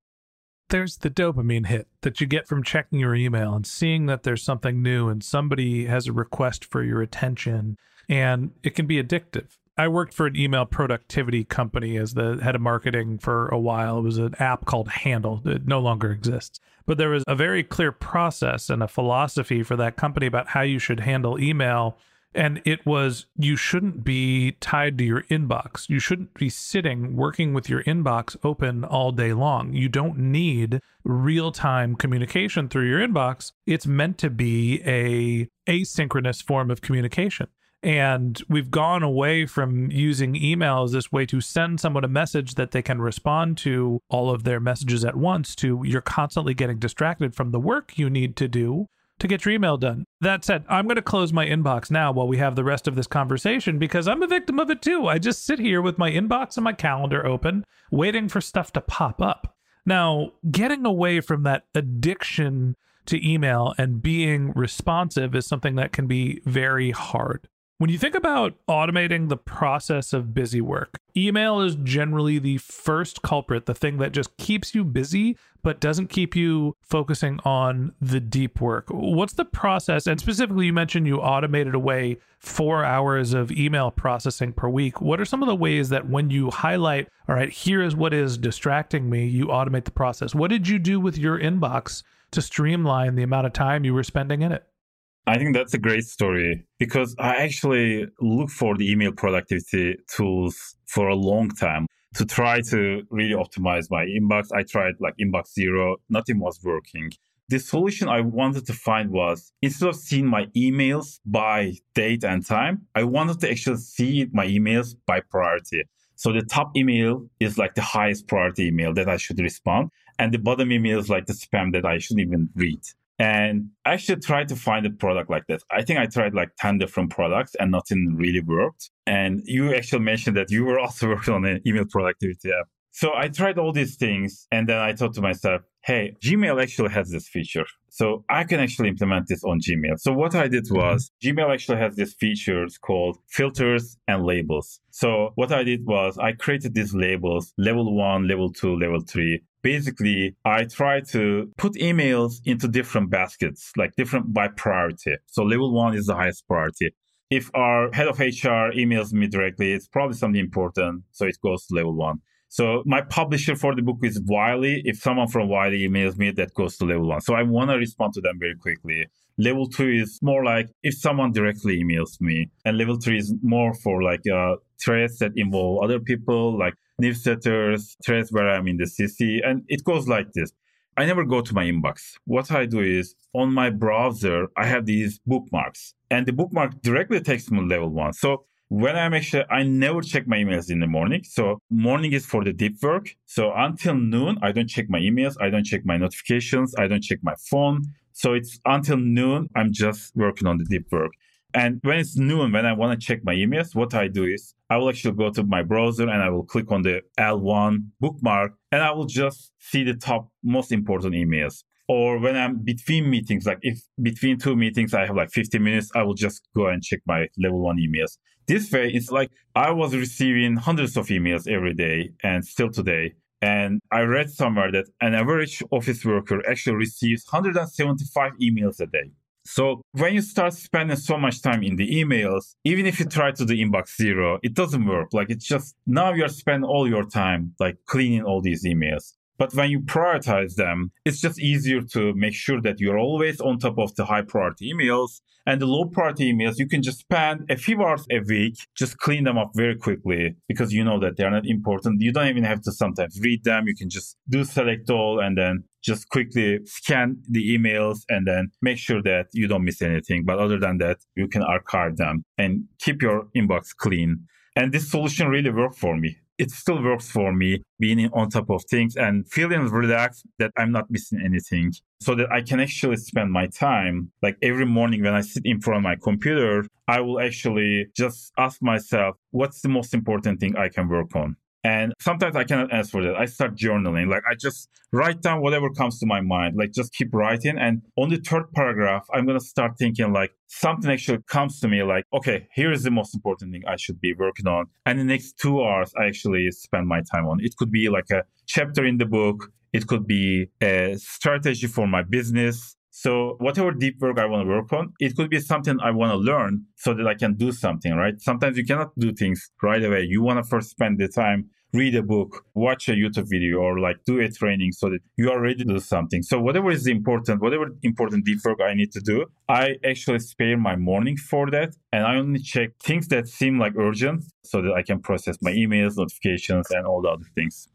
There's 0.69 0.97
the 0.97 1.09
dopamine 1.09 1.67
hit 1.67 1.87
that 2.01 2.19
you 2.19 2.27
get 2.27 2.47
from 2.47 2.63
checking 2.63 2.99
your 2.99 3.15
email 3.15 3.53
and 3.53 3.65
seeing 3.65 4.07
that 4.07 4.23
there's 4.23 4.43
something 4.43 4.81
new 4.81 5.07
and 5.07 5.23
somebody 5.23 5.85
has 5.85 6.07
a 6.07 6.13
request 6.13 6.65
for 6.65 6.83
your 6.83 7.01
attention. 7.01 7.77
And 8.09 8.51
it 8.63 8.75
can 8.75 8.87
be 8.87 9.01
addictive. 9.01 9.57
I 9.77 9.87
worked 9.87 10.13
for 10.13 10.25
an 10.25 10.35
email 10.35 10.65
productivity 10.65 11.43
company 11.43 11.97
as 11.97 12.15
the 12.15 12.39
head 12.41 12.55
of 12.55 12.61
marketing 12.61 13.19
for 13.19 13.47
a 13.49 13.59
while. 13.59 13.99
It 13.99 14.03
was 14.03 14.17
an 14.17 14.33
app 14.39 14.65
called 14.65 14.87
Handle. 14.89 15.41
It 15.45 15.67
no 15.67 15.79
longer 15.79 16.11
exists. 16.11 16.59
But 16.87 16.97
there 16.97 17.09
was 17.09 17.23
a 17.27 17.35
very 17.35 17.63
clear 17.63 17.91
process 17.91 18.69
and 18.69 18.81
a 18.81 18.87
philosophy 18.87 19.61
for 19.61 19.75
that 19.75 19.95
company 19.95 20.25
about 20.25 20.49
how 20.49 20.61
you 20.61 20.79
should 20.79 21.01
handle 21.01 21.39
email. 21.39 21.97
And 22.33 22.61
it 22.65 22.85
was 22.85 23.27
you 23.37 23.55
shouldn't 23.55 24.03
be 24.03 24.53
tied 24.59 24.97
to 24.97 25.03
your 25.03 25.23
inbox. 25.23 25.89
You 25.89 25.99
shouldn't 25.99 26.33
be 26.33 26.49
sitting 26.49 27.15
working 27.15 27.53
with 27.53 27.69
your 27.69 27.83
inbox 27.83 28.35
open 28.43 28.83
all 28.83 29.11
day 29.11 29.33
long. 29.33 29.73
You 29.73 29.89
don't 29.89 30.17
need 30.17 30.81
real 31.03 31.51
time 31.51 31.95
communication 31.95 32.67
through 32.67 32.87
your 32.87 33.05
inbox. 33.05 33.51
It's 33.65 33.87
meant 33.87 34.17
to 34.19 34.29
be 34.29 34.81
a 34.85 35.49
asynchronous 35.69 36.43
form 36.43 36.71
of 36.71 36.81
communication. 36.81 37.47
And 37.83 38.41
we've 38.49 38.71
gone 38.71 39.03
away 39.03 39.45
from 39.45 39.91
using 39.91 40.35
email 40.35 40.83
as 40.83 40.91
this 40.91 41.11
way 41.11 41.25
to 41.27 41.39
send 41.39 41.79
someone 41.79 42.03
a 42.03 42.09
message 42.09 42.55
that 42.55 42.71
they 42.71 42.81
can 42.81 42.99
respond 42.99 43.57
to 43.59 43.99
all 44.09 44.29
of 44.31 44.43
their 44.43 44.59
messages 44.59 45.05
at 45.05 45.15
once 45.15 45.55
to 45.57 45.81
you're 45.85 46.01
constantly 46.01 46.53
getting 46.53 46.79
distracted 46.79 47.35
from 47.35 47.51
the 47.51 47.59
work 47.59 47.97
you 47.97 48.09
need 48.09 48.35
to 48.37 48.47
do 48.47 48.87
to 49.19 49.27
get 49.27 49.45
your 49.45 49.53
email 49.53 49.77
done. 49.77 50.05
That 50.21 50.43
said, 50.43 50.63
I'm 50.69 50.85
going 50.85 50.95
to 50.95 51.01
close 51.01 51.33
my 51.33 51.45
inbox 51.45 51.89
now 51.89 52.11
while 52.11 52.27
we 52.27 52.37
have 52.37 52.55
the 52.55 52.63
rest 52.63 52.87
of 52.87 52.95
this 52.95 53.07
conversation 53.07 53.79
because 53.79 54.07
I'm 54.07 54.23
a 54.23 54.27
victim 54.27 54.59
of 54.59 54.69
it 54.69 54.81
too. 54.81 55.07
I 55.07 55.17
just 55.19 55.45
sit 55.45 55.59
here 55.59 55.81
with 55.81 55.97
my 55.97 56.11
inbox 56.11 56.57
and 56.57 56.63
my 56.63 56.73
calendar 56.73 57.25
open, 57.25 57.63
waiting 57.91 58.27
for 58.27 58.41
stuff 58.41 58.71
to 58.73 58.81
pop 58.81 59.21
up. 59.21 59.55
Now, 59.85 60.33
getting 60.51 60.85
away 60.85 61.21
from 61.21 61.43
that 61.43 61.63
addiction 61.73 62.75
to 63.05 63.25
email 63.27 63.73
and 63.77 64.01
being 64.01 64.51
responsive 64.51 65.33
is 65.33 65.47
something 65.47 65.75
that 65.75 65.93
can 65.93 66.07
be 66.07 66.41
very 66.45 66.91
hard. 66.91 67.47
When 67.79 67.91
you 67.91 67.99
think 67.99 68.15
about 68.15 68.55
automating 68.67 69.29
the 69.29 69.37
process 69.37 70.11
of 70.11 70.33
busy 70.33 70.61
work, 70.61 70.97
email 71.15 71.61
is 71.61 71.75
generally 71.75 72.39
the 72.39 72.57
first 72.57 73.21
culprit, 73.21 73.67
the 73.67 73.75
thing 73.75 73.99
that 73.99 74.13
just 74.13 74.35
keeps 74.37 74.73
you 74.73 74.83
busy, 74.83 75.37
but 75.61 75.79
doesn't 75.79 76.07
keep 76.07 76.35
you 76.35 76.75
focusing 76.81 77.39
on 77.45 77.93
the 78.01 78.19
deep 78.19 78.59
work. 78.59 78.87
What's 78.89 79.33
the 79.33 79.45
process? 79.45 80.07
And 80.07 80.19
specifically, 80.19 80.65
you 80.65 80.73
mentioned 80.73 81.05
you 81.05 81.19
automated 81.19 81.75
away 81.75 82.17
four 82.39 82.83
hours 82.83 83.35
of 83.35 83.51
email 83.51 83.91
processing 83.91 84.53
per 84.53 84.67
week. 84.67 84.99
What 84.99 85.21
are 85.21 85.25
some 85.25 85.43
of 85.43 85.47
the 85.47 85.55
ways 85.55 85.89
that 85.89 86.09
when 86.09 86.31
you 86.31 86.49
highlight, 86.49 87.09
all 87.29 87.35
right, 87.35 87.51
here 87.51 87.83
is 87.83 87.95
what 87.95 88.11
is 88.11 88.39
distracting 88.39 89.07
me, 89.07 89.27
you 89.27 89.45
automate 89.49 89.85
the 89.85 89.91
process? 89.91 90.33
What 90.33 90.49
did 90.49 90.67
you 90.67 90.79
do 90.79 90.99
with 90.99 91.15
your 91.15 91.37
inbox 91.37 92.01
to 92.31 92.41
streamline 92.41 93.13
the 93.13 93.21
amount 93.21 93.45
of 93.45 93.53
time 93.53 93.85
you 93.85 93.93
were 93.93 94.01
spending 94.01 94.41
in 94.41 94.51
it? 94.51 94.65
I 95.29 95.37
think 95.37 95.53
that's 95.53 95.73
a 95.73 95.77
great 95.77 96.05
story 96.05 96.65
because 96.79 97.13
I 97.19 97.35
actually 97.35 98.07
look 98.21 98.49
for 98.49 98.77
the 98.77 98.89
email 98.89 99.11
productivity 99.11 99.97
tools 100.07 100.77
for 100.85 101.09
a 101.09 101.15
long 101.15 101.49
time 101.49 101.85
to 102.15 102.25
try 102.25 102.61
to 102.61 103.03
really 103.09 103.35
optimize 103.35 103.91
my 103.91 104.05
inbox. 104.05 104.47
I 104.55 104.63
tried 104.63 104.93
like 105.01 105.15
inbox 105.17 105.51
zero, 105.51 105.97
nothing 106.09 106.39
was 106.39 106.61
working. 106.63 107.11
The 107.49 107.59
solution 107.59 108.07
I 108.07 108.21
wanted 108.21 108.65
to 108.67 108.73
find 108.73 109.11
was 109.11 109.51
instead 109.61 109.89
of 109.89 109.97
seeing 109.97 110.27
my 110.27 110.45
emails 110.55 111.19
by 111.25 111.73
date 111.93 112.23
and 112.23 112.45
time, 112.45 112.83
I 112.95 113.03
wanted 113.03 113.41
to 113.41 113.51
actually 113.51 113.77
see 113.77 114.27
my 114.31 114.47
emails 114.47 114.95
by 115.05 115.19
priority. 115.19 115.83
So 116.15 116.31
the 116.31 116.41
top 116.41 116.71
email 116.77 117.27
is 117.41 117.57
like 117.57 117.75
the 117.75 117.81
highest 117.81 118.27
priority 118.27 118.67
email 118.67 118.93
that 118.93 119.09
I 119.09 119.17
should 119.17 119.39
respond. 119.39 119.89
And 120.19 120.33
the 120.33 120.39
bottom 120.39 120.71
email 120.71 120.99
is 120.99 121.09
like 121.09 121.25
the 121.25 121.33
spam 121.33 121.73
that 121.73 121.85
I 121.85 121.97
shouldn't 121.97 122.25
even 122.25 122.49
read. 122.55 122.79
And 123.19 123.69
I 123.85 123.93
actually 123.93 124.19
tried 124.19 124.47
to 124.49 124.55
find 124.55 124.85
a 124.85 124.91
product 124.91 125.29
like 125.29 125.47
that. 125.47 125.61
I 125.71 125.81
think 125.83 125.99
I 125.99 126.05
tried 126.05 126.33
like 126.33 126.49
10 126.59 126.77
different 126.77 127.09
products 127.09 127.55
and 127.59 127.71
nothing 127.71 128.15
really 128.15 128.41
worked. 128.41 128.91
And 129.07 129.41
you 129.45 129.73
actually 129.73 130.03
mentioned 130.03 130.37
that 130.37 130.51
you 130.51 130.65
were 130.65 130.79
also 130.85 131.07
working 131.09 131.33
on 131.33 131.45
an 131.45 131.61
email 131.65 131.85
productivity 131.85 132.49
app. 132.49 132.67
So 132.91 133.11
I 133.15 133.27
tried 133.27 133.59
all 133.59 133.71
these 133.71 133.95
things 133.95 134.47
and 134.51 134.67
then 134.67 134.79
I 134.79 134.93
thought 134.93 135.13
to 135.15 135.21
myself, 135.21 135.61
hey, 135.83 136.15
Gmail 136.19 136.61
actually 136.61 136.89
has 136.89 137.11
this 137.11 137.27
feature. 137.27 137.65
So 137.89 138.25
I 138.27 138.43
can 138.43 138.59
actually 138.59 138.89
implement 138.89 139.27
this 139.27 139.43
on 139.43 139.59
Gmail. 139.59 139.99
So 139.99 140.13
what 140.13 140.35
I 140.35 140.47
did 140.47 140.65
mm-hmm. 140.65 140.77
was 140.77 141.11
Gmail 141.23 141.53
actually 141.53 141.77
has 141.77 141.95
these 141.95 142.15
features 142.15 142.77
called 142.77 143.19
filters 143.27 143.97
and 144.07 144.25
labels. 144.25 144.79
So 144.89 145.31
what 145.35 145.51
I 145.51 145.63
did 145.63 145.85
was 145.85 146.17
I 146.17 146.31
created 146.31 146.73
these 146.73 146.93
labels, 146.93 147.53
level 147.57 147.95
one, 147.95 148.27
level 148.27 148.51
two, 148.51 148.75
level 148.75 149.01
three 149.01 149.43
basically 149.61 150.35
I 150.45 150.65
try 150.65 151.01
to 151.11 151.51
put 151.57 151.73
emails 151.73 152.35
into 152.45 152.67
different 152.67 153.09
baskets, 153.09 153.71
like 153.77 153.95
different 153.95 154.33
by 154.33 154.47
priority. 154.49 155.15
So 155.27 155.43
level 155.43 155.73
one 155.73 155.95
is 155.95 156.05
the 156.05 156.15
highest 156.15 156.47
priority. 156.47 156.91
If 157.29 157.51
our 157.53 157.91
head 157.91 158.07
of 158.07 158.19
HR 158.19 158.71
emails 158.73 159.11
me 159.11 159.27
directly, 159.27 159.73
it's 159.73 159.87
probably 159.87 160.15
something 160.15 160.39
important. 160.39 161.03
So 161.11 161.25
it 161.25 161.37
goes 161.43 161.65
to 161.67 161.75
level 161.75 161.95
one. 161.95 162.21
So 162.49 162.83
my 162.85 163.01
publisher 163.01 163.55
for 163.55 163.75
the 163.75 163.81
book 163.81 163.97
is 164.03 164.21
Wiley. 164.25 164.81
If 164.85 164.99
someone 164.99 165.27
from 165.27 165.49
Wiley 165.49 165.79
emails 165.87 166.17
me, 166.17 166.31
that 166.31 166.53
goes 166.53 166.77
to 166.77 166.85
level 166.85 167.07
one. 167.07 167.21
So 167.21 167.33
I 167.33 167.43
want 167.43 167.69
to 167.71 167.77
respond 167.77 168.13
to 168.13 168.21
them 168.21 168.39
very 168.39 168.55
quickly. 168.55 169.07
Level 169.37 169.67
two 169.67 169.89
is 169.89 170.19
more 170.21 170.43
like 170.43 170.69
if 170.81 170.95
someone 170.97 171.31
directly 171.31 171.83
emails 171.83 172.19
me, 172.21 172.49
and 172.65 172.77
level 172.77 172.97
three 172.99 173.19
is 173.19 173.35
more 173.43 173.73
for 173.73 174.01
like 174.01 174.21
uh, 174.27 174.55
threads 174.83 175.19
that 175.19 175.33
involve 175.35 175.83
other 175.83 175.99
people, 175.99 176.57
like 176.57 176.73
newsletters, 177.01 177.95
threads 178.05 178.31
where 178.31 178.49
I'm 178.49 178.67
in 178.67 178.77
the 178.77 178.85
CC, 178.85 179.39
and 179.43 179.63
it 179.67 179.83
goes 179.83 180.07
like 180.07 180.31
this. 180.33 180.51
I 180.97 181.05
never 181.05 181.23
go 181.23 181.41
to 181.41 181.53
my 181.53 181.65
inbox. 181.65 182.13
What 182.25 182.51
I 182.51 182.65
do 182.65 182.79
is 182.79 183.13
on 183.33 183.53
my 183.53 183.69
browser, 183.69 184.47
I 184.57 184.65
have 184.65 184.85
these 184.85 185.19
bookmarks, 185.25 185.93
and 186.09 186.25
the 186.25 186.33
bookmark 186.33 186.81
directly 186.81 187.19
takes 187.19 187.51
me 187.51 187.59
to 187.59 187.65
level 187.65 187.89
one. 187.89 188.13
So 188.13 188.45
when 188.69 188.97
I'm 188.97 189.13
actually, 189.13 189.45
I 189.49 189.63
never 189.63 190.01
check 190.01 190.27
my 190.27 190.37
emails 190.37 190.69
in 190.69 190.79
the 190.79 190.87
morning. 190.87 191.23
So 191.23 191.61
morning 191.69 192.13
is 192.13 192.25
for 192.25 192.43
the 192.43 192.51
deep 192.51 192.77
work. 192.81 193.15
So 193.25 193.53
until 193.55 193.95
noon, 193.95 194.37
I 194.41 194.51
don't 194.51 194.67
check 194.67 194.89
my 194.89 194.99
emails. 194.99 195.35
I 195.39 195.49
don't 195.49 195.63
check 195.63 195.85
my 195.85 195.97
notifications. 195.97 196.75
I 196.77 196.87
don't 196.87 197.03
check 197.03 197.19
my 197.21 197.35
phone. 197.49 197.83
So 198.11 198.33
it's 198.33 198.59
until 198.65 198.97
noon, 198.97 199.47
I'm 199.55 199.71
just 199.71 200.15
working 200.15 200.47
on 200.47 200.57
the 200.57 200.65
deep 200.65 200.87
work. 200.91 201.11
And 201.57 201.79
when 201.81 201.97
it's 201.97 202.15
noon, 202.15 202.51
when 202.51 202.67
I 202.67 202.73
want 202.73 203.01
to 203.01 203.03
check 203.03 203.21
my 203.23 203.33
emails, 203.33 203.73
what 203.73 203.95
I 203.95 204.07
do 204.07 204.25
is 204.25 204.53
I 204.69 204.77
will 204.77 204.89
actually 204.89 205.15
go 205.15 205.31
to 205.31 205.43
my 205.43 205.63
browser 205.63 206.07
and 206.07 206.21
I 206.21 206.29
will 206.29 206.43
click 206.45 206.71
on 206.71 206.83
the 206.83 207.01
L1 207.17 207.79
bookmark 207.99 208.51
and 208.71 208.83
I 208.83 208.91
will 208.91 209.07
just 209.07 209.53
see 209.57 209.83
the 209.83 209.95
top 209.95 210.29
most 210.43 210.71
important 210.71 211.15
emails. 211.15 211.63
Or 211.87 212.19
when 212.19 212.37
I'm 212.37 212.59
between 212.59 213.09
meetings, 213.09 213.47
like 213.47 213.57
if 213.63 213.79
between 213.99 214.37
two 214.37 214.55
meetings 214.55 214.93
I 214.93 215.07
have 215.07 215.15
like 215.15 215.31
15 215.31 215.63
minutes, 215.63 215.89
I 215.95 216.03
will 216.03 216.13
just 216.13 216.47
go 216.55 216.67
and 216.67 216.83
check 216.83 216.99
my 217.07 217.27
level 217.39 217.61
one 217.61 217.77
emails. 217.77 218.19
This 218.45 218.71
way, 218.71 218.91
it's 218.93 219.09
like 219.09 219.31
I 219.55 219.71
was 219.71 219.95
receiving 219.95 220.57
hundreds 220.57 220.95
of 220.95 221.07
emails 221.07 221.47
every 221.47 221.73
day 221.73 222.11
and 222.21 222.45
still 222.45 222.69
today. 222.69 223.15
And 223.41 223.81
I 223.91 224.01
read 224.01 224.29
somewhere 224.29 224.71
that 224.73 224.85
an 225.01 225.15
average 225.15 225.63
office 225.71 226.05
worker 226.05 226.47
actually 226.47 226.75
receives 226.75 227.25
175 227.31 228.33
emails 228.39 228.79
a 228.79 228.85
day. 228.85 229.09
So 229.47 229.81
when 229.93 230.13
you 230.13 230.21
start 230.21 230.53
spending 230.53 230.97
so 230.97 231.17
much 231.17 231.41
time 231.41 231.63
in 231.63 231.77
the 231.77 231.89
emails, 231.89 232.55
even 232.65 232.85
if 232.85 232.99
you 232.99 233.05
try 233.05 233.31
to 233.31 233.45
do 233.45 233.55
inbox 233.55 233.95
zero, 233.95 234.39
it 234.43 234.53
doesn't 234.53 234.85
work. 234.85 235.13
Like 235.13 235.29
it's 235.29 235.47
just 235.47 235.73
now 235.85 236.13
you're 236.13 236.27
spending 236.27 236.69
all 236.69 236.85
your 236.85 237.05
time 237.05 237.53
like 237.57 237.77
cleaning 237.85 238.23
all 238.23 238.41
these 238.41 238.65
emails. 238.65 239.13
But 239.37 239.53
when 239.53 239.69
you 239.69 239.79
prioritize 239.79 240.55
them, 240.55 240.91
it's 241.05 241.21
just 241.21 241.39
easier 241.39 241.81
to 241.93 242.13
make 242.13 242.33
sure 242.33 242.59
that 242.61 242.81
you're 242.81 242.99
always 242.99 243.39
on 243.39 243.59
top 243.59 243.77
of 243.77 243.95
the 243.95 244.03
high 244.03 244.23
priority 244.23 244.73
emails 244.73 245.21
and 245.45 245.61
the 245.61 245.65
low 245.65 245.85
priority 245.85 246.33
emails. 246.33 246.57
You 246.57 246.67
can 246.67 246.83
just 246.83 246.99
spend 246.99 247.49
a 247.49 247.55
few 247.55 247.81
hours 247.81 248.05
a 248.11 248.19
week, 248.19 248.55
just 248.75 248.97
clean 248.97 249.23
them 249.23 249.37
up 249.37 249.51
very 249.55 249.77
quickly 249.77 250.35
because 250.49 250.73
you 250.73 250.83
know 250.83 250.99
that 250.99 251.15
they're 251.15 251.31
not 251.31 251.45
important. 251.45 252.01
You 252.01 252.11
don't 252.11 252.27
even 252.27 252.43
have 252.43 252.61
to 252.63 252.71
sometimes 252.73 253.17
read 253.21 253.45
them. 253.45 253.67
You 253.67 253.75
can 253.75 253.89
just 253.89 254.17
do 254.27 254.43
select 254.43 254.89
all 254.89 255.21
and 255.21 255.37
then 255.37 255.63
just 255.87 256.09
quickly 256.09 256.59
scan 256.65 257.17
the 257.29 257.43
emails 257.55 257.99
and 258.09 258.27
then 258.27 258.51
make 258.61 258.77
sure 258.77 259.01
that 259.01 259.27
you 259.33 259.47
don't 259.47 259.63
miss 259.63 259.81
anything. 259.81 260.25
But 260.25 260.37
other 260.39 260.59
than 260.59 260.77
that, 260.79 260.97
you 261.15 261.27
can 261.27 261.41
archive 261.41 261.97
them 261.97 262.23
and 262.37 262.65
keep 262.79 263.01
your 263.01 263.27
inbox 263.35 263.75
clean. 263.75 264.27
And 264.55 264.71
this 264.73 264.91
solution 264.91 265.29
really 265.29 265.51
worked 265.51 265.77
for 265.77 265.95
me 265.97 266.17
it 266.37 266.51
still 266.51 266.81
works 266.81 267.09
for 267.09 267.33
me 267.33 267.63
being 267.79 268.09
on 268.13 268.29
top 268.29 268.49
of 268.49 268.63
things 268.69 268.95
and 268.95 269.27
feeling 269.27 269.61
relaxed 269.69 270.25
that 270.39 270.51
I'm 270.57 270.71
not 270.71 270.89
missing 270.89 271.19
anything 271.23 271.73
so 271.99 272.15
that 272.15 272.31
I 272.31 272.41
can 272.41 272.59
actually 272.59 272.97
spend 272.97 273.31
my 273.31 273.47
time. 273.47 274.11
Like 274.21 274.37
every 274.41 274.65
morning 274.65 275.03
when 275.03 275.13
I 275.13 275.21
sit 275.21 275.43
in 275.45 275.59
front 275.61 275.77
of 275.77 275.83
my 275.83 275.95
computer, 275.95 276.65
I 276.87 277.01
will 277.01 277.19
actually 277.19 277.87
just 277.95 278.31
ask 278.37 278.61
myself, 278.61 279.15
what's 279.31 279.61
the 279.61 279.69
most 279.69 279.93
important 279.93 280.39
thing 280.39 280.55
I 280.55 280.69
can 280.69 280.87
work 280.87 281.15
on? 281.15 281.35
And 281.63 281.93
sometimes 281.99 282.35
I 282.35 282.43
cannot 282.43 282.73
answer 282.73 283.01
that. 283.03 283.15
I 283.15 283.25
start 283.25 283.55
journaling. 283.55 284.09
Like 284.09 284.23
I 284.29 284.35
just 284.35 284.69
write 284.93 285.21
down 285.21 285.41
whatever 285.41 285.69
comes 285.69 285.99
to 285.99 286.05
my 286.05 286.21
mind. 286.21 286.55
Like 286.57 286.71
just 286.71 286.93
keep 286.93 287.13
writing. 287.13 287.57
And 287.57 287.81
on 287.97 288.09
the 288.09 288.17
third 288.17 288.51
paragraph, 288.53 289.05
I'm 289.13 289.25
going 289.25 289.39
to 289.39 289.45
start 289.45 289.77
thinking 289.77 290.13
like 290.13 290.31
something 290.47 290.89
actually 290.89 291.19
comes 291.27 291.59
to 291.59 291.67
me 291.67 291.83
like, 291.83 292.05
okay, 292.13 292.47
here 292.53 292.71
is 292.71 292.83
the 292.83 292.91
most 292.91 293.13
important 293.13 293.51
thing 293.51 293.63
I 293.67 293.75
should 293.75 293.99
be 293.99 294.13
working 294.13 294.47
on. 294.47 294.67
And 294.85 294.99
the 294.99 295.03
next 295.03 295.37
two 295.37 295.63
hours, 295.63 295.91
I 295.99 296.05
actually 296.05 296.49
spend 296.51 296.87
my 296.87 297.01
time 297.11 297.27
on. 297.27 297.39
It 297.41 297.55
could 297.57 297.71
be 297.71 297.89
like 297.89 298.09
a 298.11 298.23
chapter 298.45 298.85
in 298.85 298.97
the 298.97 299.05
book. 299.05 299.51
It 299.73 299.87
could 299.87 300.07
be 300.07 300.47
a 300.61 300.95
strategy 300.97 301.67
for 301.67 301.87
my 301.87 302.03
business 302.03 302.77
So 302.99 303.35
whatever 303.37 303.71
deep 303.73 303.99
work 303.99 304.17
I 304.17 304.25
want 304.25 304.47
to 304.47 304.49
work 304.49 304.73
on, 304.73 304.91
it 304.99 305.15
could 305.15 305.29
be 305.29 305.39
something 305.39 305.77
I 305.79 305.91
want 305.91 306.13
to 306.13 306.17
learn 306.17 306.65
so 306.77 306.95
that 306.95 307.05
I 307.05 307.13
can 307.13 307.35
do 307.35 307.51
something, 307.51 307.93
right? 307.93 308.19
Sometimes 308.19 308.57
you 308.57 308.65
cannot 308.65 308.97
do 308.97 309.13
things 309.13 309.51
right 309.61 309.83
away. 309.83 310.07
You 310.09 310.23
want 310.23 310.43
to 310.43 310.49
first 310.49 310.71
spend 310.71 310.97
the 310.97 311.07
time 311.07 311.51
read 311.73 311.93
a 311.93 312.01
book, 312.01 312.43
watch 312.55 312.89
a 312.89 312.93
YouTube 312.93 313.29
video, 313.29 313.57
or 313.57 313.79
like 313.79 313.97
do 314.05 314.19
a 314.19 314.31
training 314.31 314.71
so 314.71 314.89
that 314.89 315.01
you 315.15 315.29
are 315.29 315.39
ready 315.39 315.57
to 315.57 315.65
do 315.65 315.79
something. 315.79 316.23
So 316.23 316.39
whatever 316.39 316.71
is 316.71 316.87
important, 316.87 317.39
whatever 317.39 317.67
important 317.83 318.25
deep 318.25 318.39
work 318.43 318.61
I 318.61 318.73
need 318.73 318.91
to 318.93 318.99
do, 318.99 319.25
I 319.47 319.75
actually 319.85 320.19
spare 320.19 320.57
my 320.57 320.75
morning 320.75 321.17
for 321.17 321.51
that. 321.51 321.75
And 321.91 322.03
I 322.03 322.15
only 322.15 322.39
check 322.39 322.69
things 322.81 323.09
that 323.09 323.27
seem 323.27 323.59
like 323.59 323.73
urgent 323.77 324.23
so 324.43 324.63
that 324.63 324.73
I 324.73 324.81
can 324.81 325.01
process 325.01 325.37
my 325.43 325.51
emails, 325.51 325.97
notifications, 325.97 326.71
and 326.71 326.87
all 326.87 327.03
the 327.03 327.09
other 327.09 327.29
things. 327.35 327.67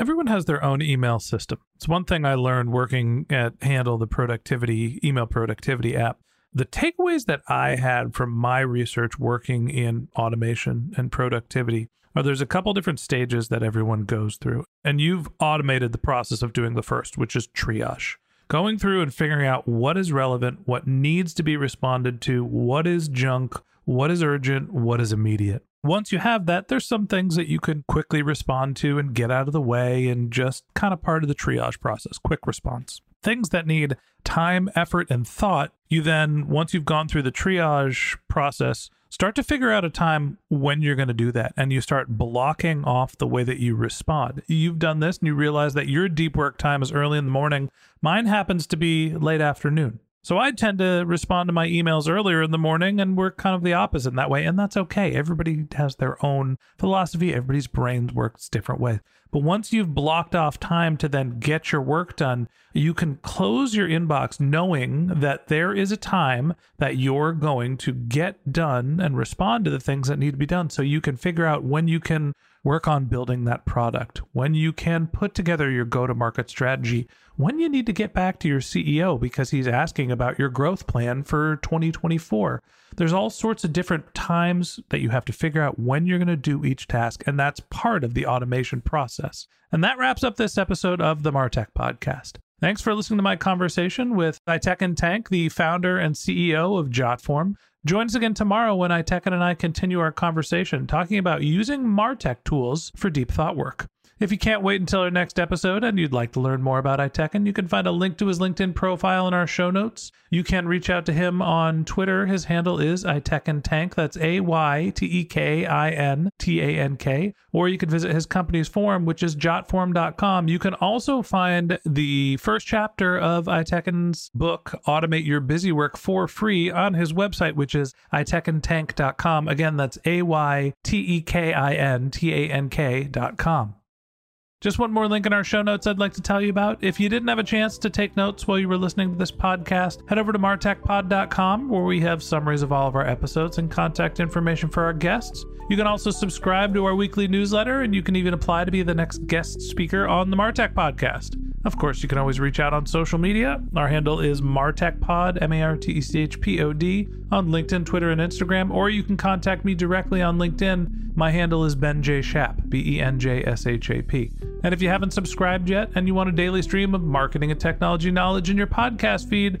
Everyone 0.00 0.28
has 0.28 0.46
their 0.46 0.64
own 0.64 0.80
email 0.80 1.18
system. 1.18 1.58
It's 1.76 1.86
one 1.86 2.06
thing 2.06 2.24
I 2.24 2.34
learned 2.34 2.72
working 2.72 3.26
at 3.28 3.52
Handle, 3.60 3.98
the 3.98 4.06
productivity 4.06 4.98
email 5.04 5.26
productivity 5.26 5.94
app. 5.94 6.18
The 6.54 6.64
takeaways 6.64 7.26
that 7.26 7.42
I 7.48 7.76
had 7.76 8.14
from 8.14 8.30
my 8.30 8.60
research 8.60 9.18
working 9.18 9.68
in 9.68 10.08
automation 10.16 10.94
and 10.96 11.12
productivity 11.12 11.90
are 12.16 12.22
there's 12.22 12.40
a 12.40 12.46
couple 12.46 12.72
different 12.72 12.98
stages 12.98 13.48
that 13.48 13.62
everyone 13.62 14.04
goes 14.04 14.36
through. 14.36 14.64
And 14.82 15.02
you've 15.02 15.28
automated 15.38 15.92
the 15.92 15.98
process 15.98 16.40
of 16.40 16.54
doing 16.54 16.72
the 16.72 16.82
first, 16.82 17.18
which 17.18 17.36
is 17.36 17.48
triage. 17.48 18.14
Going 18.48 18.78
through 18.78 19.02
and 19.02 19.12
figuring 19.12 19.46
out 19.46 19.68
what 19.68 19.98
is 19.98 20.12
relevant, 20.12 20.60
what 20.64 20.86
needs 20.86 21.34
to 21.34 21.42
be 21.42 21.58
responded 21.58 22.22
to, 22.22 22.42
what 22.42 22.86
is 22.86 23.06
junk, 23.06 23.54
what 23.84 24.10
is 24.10 24.22
urgent, 24.22 24.72
what 24.72 24.98
is 24.98 25.12
immediate. 25.12 25.62
Once 25.82 26.12
you 26.12 26.18
have 26.18 26.44
that, 26.44 26.68
there's 26.68 26.86
some 26.86 27.06
things 27.06 27.36
that 27.36 27.48
you 27.48 27.58
can 27.58 27.84
quickly 27.88 28.20
respond 28.20 28.76
to 28.76 28.98
and 28.98 29.14
get 29.14 29.30
out 29.30 29.46
of 29.46 29.52
the 29.52 29.60
way 29.60 30.08
and 30.08 30.30
just 30.30 30.62
kind 30.74 30.92
of 30.92 31.00
part 31.00 31.22
of 31.22 31.28
the 31.28 31.34
triage 31.34 31.80
process, 31.80 32.18
quick 32.18 32.46
response. 32.46 33.00
Things 33.22 33.48
that 33.48 33.66
need 33.66 33.96
time, 34.22 34.68
effort, 34.74 35.10
and 35.10 35.26
thought, 35.26 35.72
you 35.88 36.02
then, 36.02 36.48
once 36.48 36.74
you've 36.74 36.84
gone 36.84 37.08
through 37.08 37.22
the 37.22 37.32
triage 37.32 38.18
process, 38.28 38.90
start 39.08 39.34
to 39.34 39.42
figure 39.42 39.72
out 39.72 39.84
a 39.84 39.90
time 39.90 40.36
when 40.48 40.82
you're 40.82 40.96
going 40.96 41.08
to 41.08 41.14
do 41.14 41.32
that 41.32 41.54
and 41.56 41.72
you 41.72 41.80
start 41.80 42.08
blocking 42.08 42.84
off 42.84 43.16
the 43.16 43.26
way 43.26 43.42
that 43.42 43.58
you 43.58 43.74
respond. 43.74 44.42
You've 44.46 44.78
done 44.78 45.00
this 45.00 45.18
and 45.18 45.26
you 45.28 45.34
realize 45.34 45.72
that 45.74 45.88
your 45.88 46.10
deep 46.10 46.36
work 46.36 46.58
time 46.58 46.82
is 46.82 46.92
early 46.92 47.18
in 47.18 47.24
the 47.24 47.30
morning. 47.30 47.70
Mine 48.02 48.26
happens 48.26 48.66
to 48.68 48.76
be 48.76 49.14
late 49.14 49.40
afternoon. 49.40 50.00
So 50.22 50.36
I 50.36 50.50
tend 50.50 50.78
to 50.78 51.04
respond 51.06 51.48
to 51.48 51.52
my 51.52 51.66
emails 51.66 52.08
earlier 52.08 52.42
in 52.42 52.50
the 52.50 52.58
morning, 52.58 53.00
and 53.00 53.16
we're 53.16 53.30
kind 53.30 53.56
of 53.56 53.62
the 53.62 53.72
opposite 53.72 54.10
in 54.10 54.16
that 54.16 54.30
way. 54.30 54.44
And 54.44 54.58
that's 54.58 54.76
okay. 54.76 55.12
Everybody 55.14 55.66
has 55.76 55.96
their 55.96 56.24
own 56.24 56.58
philosophy, 56.78 57.32
everybody's 57.32 57.66
brain 57.66 58.10
works 58.12 58.48
different 58.48 58.80
ways. 58.80 59.00
But 59.32 59.42
once 59.42 59.72
you've 59.72 59.94
blocked 59.94 60.34
off 60.34 60.58
time 60.58 60.96
to 60.98 61.08
then 61.08 61.38
get 61.38 61.70
your 61.70 61.80
work 61.80 62.16
done, 62.16 62.48
you 62.72 62.92
can 62.92 63.16
close 63.22 63.74
your 63.76 63.88
inbox 63.88 64.40
knowing 64.40 65.06
that 65.06 65.46
there 65.46 65.72
is 65.72 65.92
a 65.92 65.96
time 65.96 66.54
that 66.78 66.96
you're 66.96 67.32
going 67.32 67.76
to 67.78 67.92
get 67.92 68.52
done 68.52 68.98
and 69.00 69.16
respond 69.16 69.64
to 69.64 69.70
the 69.70 69.80
things 69.80 70.08
that 70.08 70.18
need 70.18 70.32
to 70.32 70.36
be 70.36 70.46
done. 70.46 70.68
So 70.68 70.82
you 70.82 71.00
can 71.00 71.16
figure 71.16 71.46
out 71.46 71.62
when 71.62 71.86
you 71.86 72.00
can 72.00 72.34
work 72.62 72.86
on 72.86 73.06
building 73.06 73.44
that 73.44 73.64
product, 73.64 74.18
when 74.32 74.54
you 74.54 74.72
can 74.72 75.06
put 75.06 75.34
together 75.34 75.70
your 75.70 75.84
go 75.84 76.06
to 76.06 76.14
market 76.14 76.50
strategy, 76.50 77.08
when 77.36 77.58
you 77.58 77.68
need 77.68 77.86
to 77.86 77.92
get 77.92 78.12
back 78.12 78.38
to 78.38 78.48
your 78.48 78.60
CEO 78.60 79.18
because 79.18 79.50
he's 79.50 79.66
asking 79.66 80.12
about 80.12 80.38
your 80.38 80.50
growth 80.50 80.86
plan 80.86 81.22
for 81.22 81.56
2024. 81.56 82.62
There's 82.96 83.12
all 83.12 83.30
sorts 83.30 83.64
of 83.64 83.72
different 83.72 84.14
times 84.14 84.80
that 84.90 85.00
you 85.00 85.10
have 85.10 85.24
to 85.26 85.32
figure 85.32 85.62
out 85.62 85.78
when 85.78 86.06
you're 86.06 86.18
going 86.18 86.28
to 86.28 86.36
do 86.36 86.64
each 86.64 86.86
task, 86.86 87.22
and 87.26 87.38
that's 87.38 87.60
part 87.70 88.04
of 88.04 88.14
the 88.14 88.26
automation 88.26 88.80
process. 88.80 89.46
And 89.72 89.82
that 89.84 89.98
wraps 89.98 90.24
up 90.24 90.36
this 90.36 90.58
episode 90.58 91.00
of 91.00 91.22
the 91.22 91.32
Martech 91.32 91.68
Podcast. 91.78 92.38
Thanks 92.60 92.82
for 92.82 92.94
listening 92.94 93.16
to 93.16 93.22
my 93.22 93.36
conversation 93.36 94.16
with 94.16 94.38
Aytekin 94.46 94.94
Tank, 94.94 95.30
the 95.30 95.48
founder 95.48 95.96
and 95.96 96.14
CEO 96.14 96.78
of 96.78 96.90
Jotform. 96.90 97.54
Join 97.86 98.04
us 98.06 98.14
again 98.14 98.34
tomorrow 98.34 98.76
when 98.76 98.90
Aytekin 98.90 99.32
and 99.32 99.42
I 99.42 99.54
continue 99.54 100.00
our 100.00 100.12
conversation 100.12 100.86
talking 100.86 101.16
about 101.16 101.42
using 101.42 101.82
Martech 101.82 102.44
tools 102.44 102.92
for 102.94 103.08
deep 103.08 103.32
thought 103.32 103.56
work. 103.56 103.86
If 104.20 104.30
you 104.30 104.36
can't 104.36 104.60
wait 104.60 104.82
until 104.82 105.00
our 105.00 105.10
next 105.10 105.40
episode 105.40 105.82
and 105.82 105.98
you'd 105.98 106.12
like 106.12 106.32
to 106.32 106.40
learn 106.40 106.60
more 106.60 106.78
about 106.78 106.98
Aytekin, 106.98 107.46
you 107.46 107.54
can 107.54 107.66
find 107.66 107.86
a 107.86 107.90
link 107.90 108.18
to 108.18 108.26
his 108.26 108.38
LinkedIn 108.38 108.74
profile 108.74 109.26
in 109.26 109.32
our 109.32 109.46
show 109.46 109.70
notes. 109.70 110.12
You 110.28 110.44
can 110.44 110.68
reach 110.68 110.90
out 110.90 111.06
to 111.06 111.14
him 111.14 111.40
on 111.40 111.86
Twitter. 111.86 112.26
His 112.26 112.44
handle 112.44 112.78
is 112.78 113.02
Aytekin 113.02 113.62
Tank. 113.62 113.94
That's 113.94 114.18
A 114.18 114.40
Y 114.40 114.92
T 114.94 115.06
E 115.06 115.24
K 115.24 115.64
I 115.64 115.90
N 115.92 116.30
T 116.38 116.60
A 116.60 116.78
N 116.78 116.98
K. 116.98 117.32
Or 117.50 117.66
you 117.66 117.78
can 117.78 117.88
visit 117.88 118.14
his 118.14 118.26
company's 118.26 118.68
forum, 118.68 119.06
which 119.06 119.22
is 119.22 119.34
jotform.com. 119.34 120.48
You 120.48 120.58
can 120.58 120.74
also 120.74 121.22
find 121.22 121.78
the 121.86 122.36
first 122.36 122.66
chapter 122.66 123.18
of 123.18 123.46
Aytekin's 123.46 124.30
book, 124.34 124.74
Automate 124.86 125.24
Your 125.24 125.40
Busy 125.40 125.72
Work, 125.72 125.96
for 125.96 126.28
free 126.28 126.70
on 126.70 126.92
his 126.92 127.14
website, 127.14 127.54
which 127.54 127.74
is 127.74 127.94
aytekintank.com. 128.12 129.48
Again, 129.48 129.78
that's 129.78 129.96
A 130.04 130.20
Y 130.20 130.74
T 130.84 130.98
E 130.98 131.22
K 131.22 131.54
I 131.54 131.72
N 131.72 132.10
T 132.10 132.34
A 132.34 132.50
N 132.50 132.68
K.com. 132.68 133.76
Just 134.60 134.78
one 134.78 134.92
more 134.92 135.08
link 135.08 135.24
in 135.24 135.32
our 135.32 135.42
show 135.42 135.62
notes 135.62 135.86
I'd 135.86 135.98
like 135.98 136.12
to 136.12 136.20
tell 136.20 136.42
you 136.42 136.50
about. 136.50 136.84
If 136.84 137.00
you 137.00 137.08
didn't 137.08 137.28
have 137.28 137.38
a 137.38 137.42
chance 137.42 137.78
to 137.78 137.88
take 137.88 138.14
notes 138.14 138.46
while 138.46 138.58
you 138.58 138.68
were 138.68 138.76
listening 138.76 139.10
to 139.10 139.16
this 139.16 139.32
podcast, 139.32 140.06
head 140.06 140.18
over 140.18 140.32
to 140.34 140.38
martechpod.com 140.38 141.70
where 141.70 141.84
we 141.84 141.98
have 142.00 142.22
summaries 142.22 142.60
of 142.60 142.70
all 142.70 142.86
of 142.86 142.94
our 142.94 143.06
episodes 143.06 143.56
and 143.56 143.70
contact 143.70 144.20
information 144.20 144.68
for 144.68 144.84
our 144.84 144.92
guests. 144.92 145.46
You 145.70 145.78
can 145.78 145.86
also 145.86 146.10
subscribe 146.10 146.74
to 146.74 146.84
our 146.84 146.94
weekly 146.94 147.26
newsletter 147.26 147.80
and 147.80 147.94
you 147.94 148.02
can 148.02 148.16
even 148.16 148.34
apply 148.34 148.66
to 148.66 148.70
be 148.70 148.82
the 148.82 148.94
next 148.94 149.26
guest 149.26 149.62
speaker 149.62 150.06
on 150.06 150.28
the 150.28 150.36
Martech 150.36 150.74
podcast. 150.74 151.36
Of 151.62 151.76
course, 151.76 152.02
you 152.02 152.08
can 152.08 152.16
always 152.16 152.40
reach 152.40 152.58
out 152.58 152.72
on 152.72 152.86
social 152.86 153.18
media. 153.18 153.62
Our 153.76 153.88
handle 153.88 154.20
is 154.20 154.40
MartechPod, 154.40 155.42
M 155.42 155.52
A 155.52 155.62
R 155.62 155.76
T 155.76 155.92
E 155.92 156.00
C 156.00 156.20
H 156.20 156.40
P 156.40 156.62
O 156.62 156.72
D, 156.72 157.08
on 157.30 157.48
LinkedIn, 157.48 157.84
Twitter, 157.84 158.10
and 158.10 158.20
Instagram, 158.20 158.70
or 158.70 158.88
you 158.88 159.02
can 159.02 159.18
contact 159.18 159.64
me 159.64 159.74
directly 159.74 160.22
on 160.22 160.38
LinkedIn. 160.38 161.14
My 161.14 161.30
handle 161.30 161.66
is 161.66 161.74
Ben 161.74 162.02
J. 162.02 162.22
Shap, 162.22 162.62
B 162.68 162.96
E 162.96 163.00
N 163.00 163.18
J 163.18 163.44
S 163.44 163.66
H 163.66 163.90
A 163.90 164.00
P. 164.00 164.30
And 164.64 164.72
if 164.72 164.80
you 164.80 164.88
haven't 164.88 165.12
subscribed 165.12 165.68
yet 165.68 165.90
and 165.94 166.06
you 166.06 166.14
want 166.14 166.30
a 166.30 166.32
daily 166.32 166.62
stream 166.62 166.94
of 166.94 167.02
marketing 167.02 167.50
and 167.50 167.60
technology 167.60 168.10
knowledge 168.10 168.48
in 168.48 168.56
your 168.56 168.66
podcast 168.66 169.28
feed, 169.28 169.60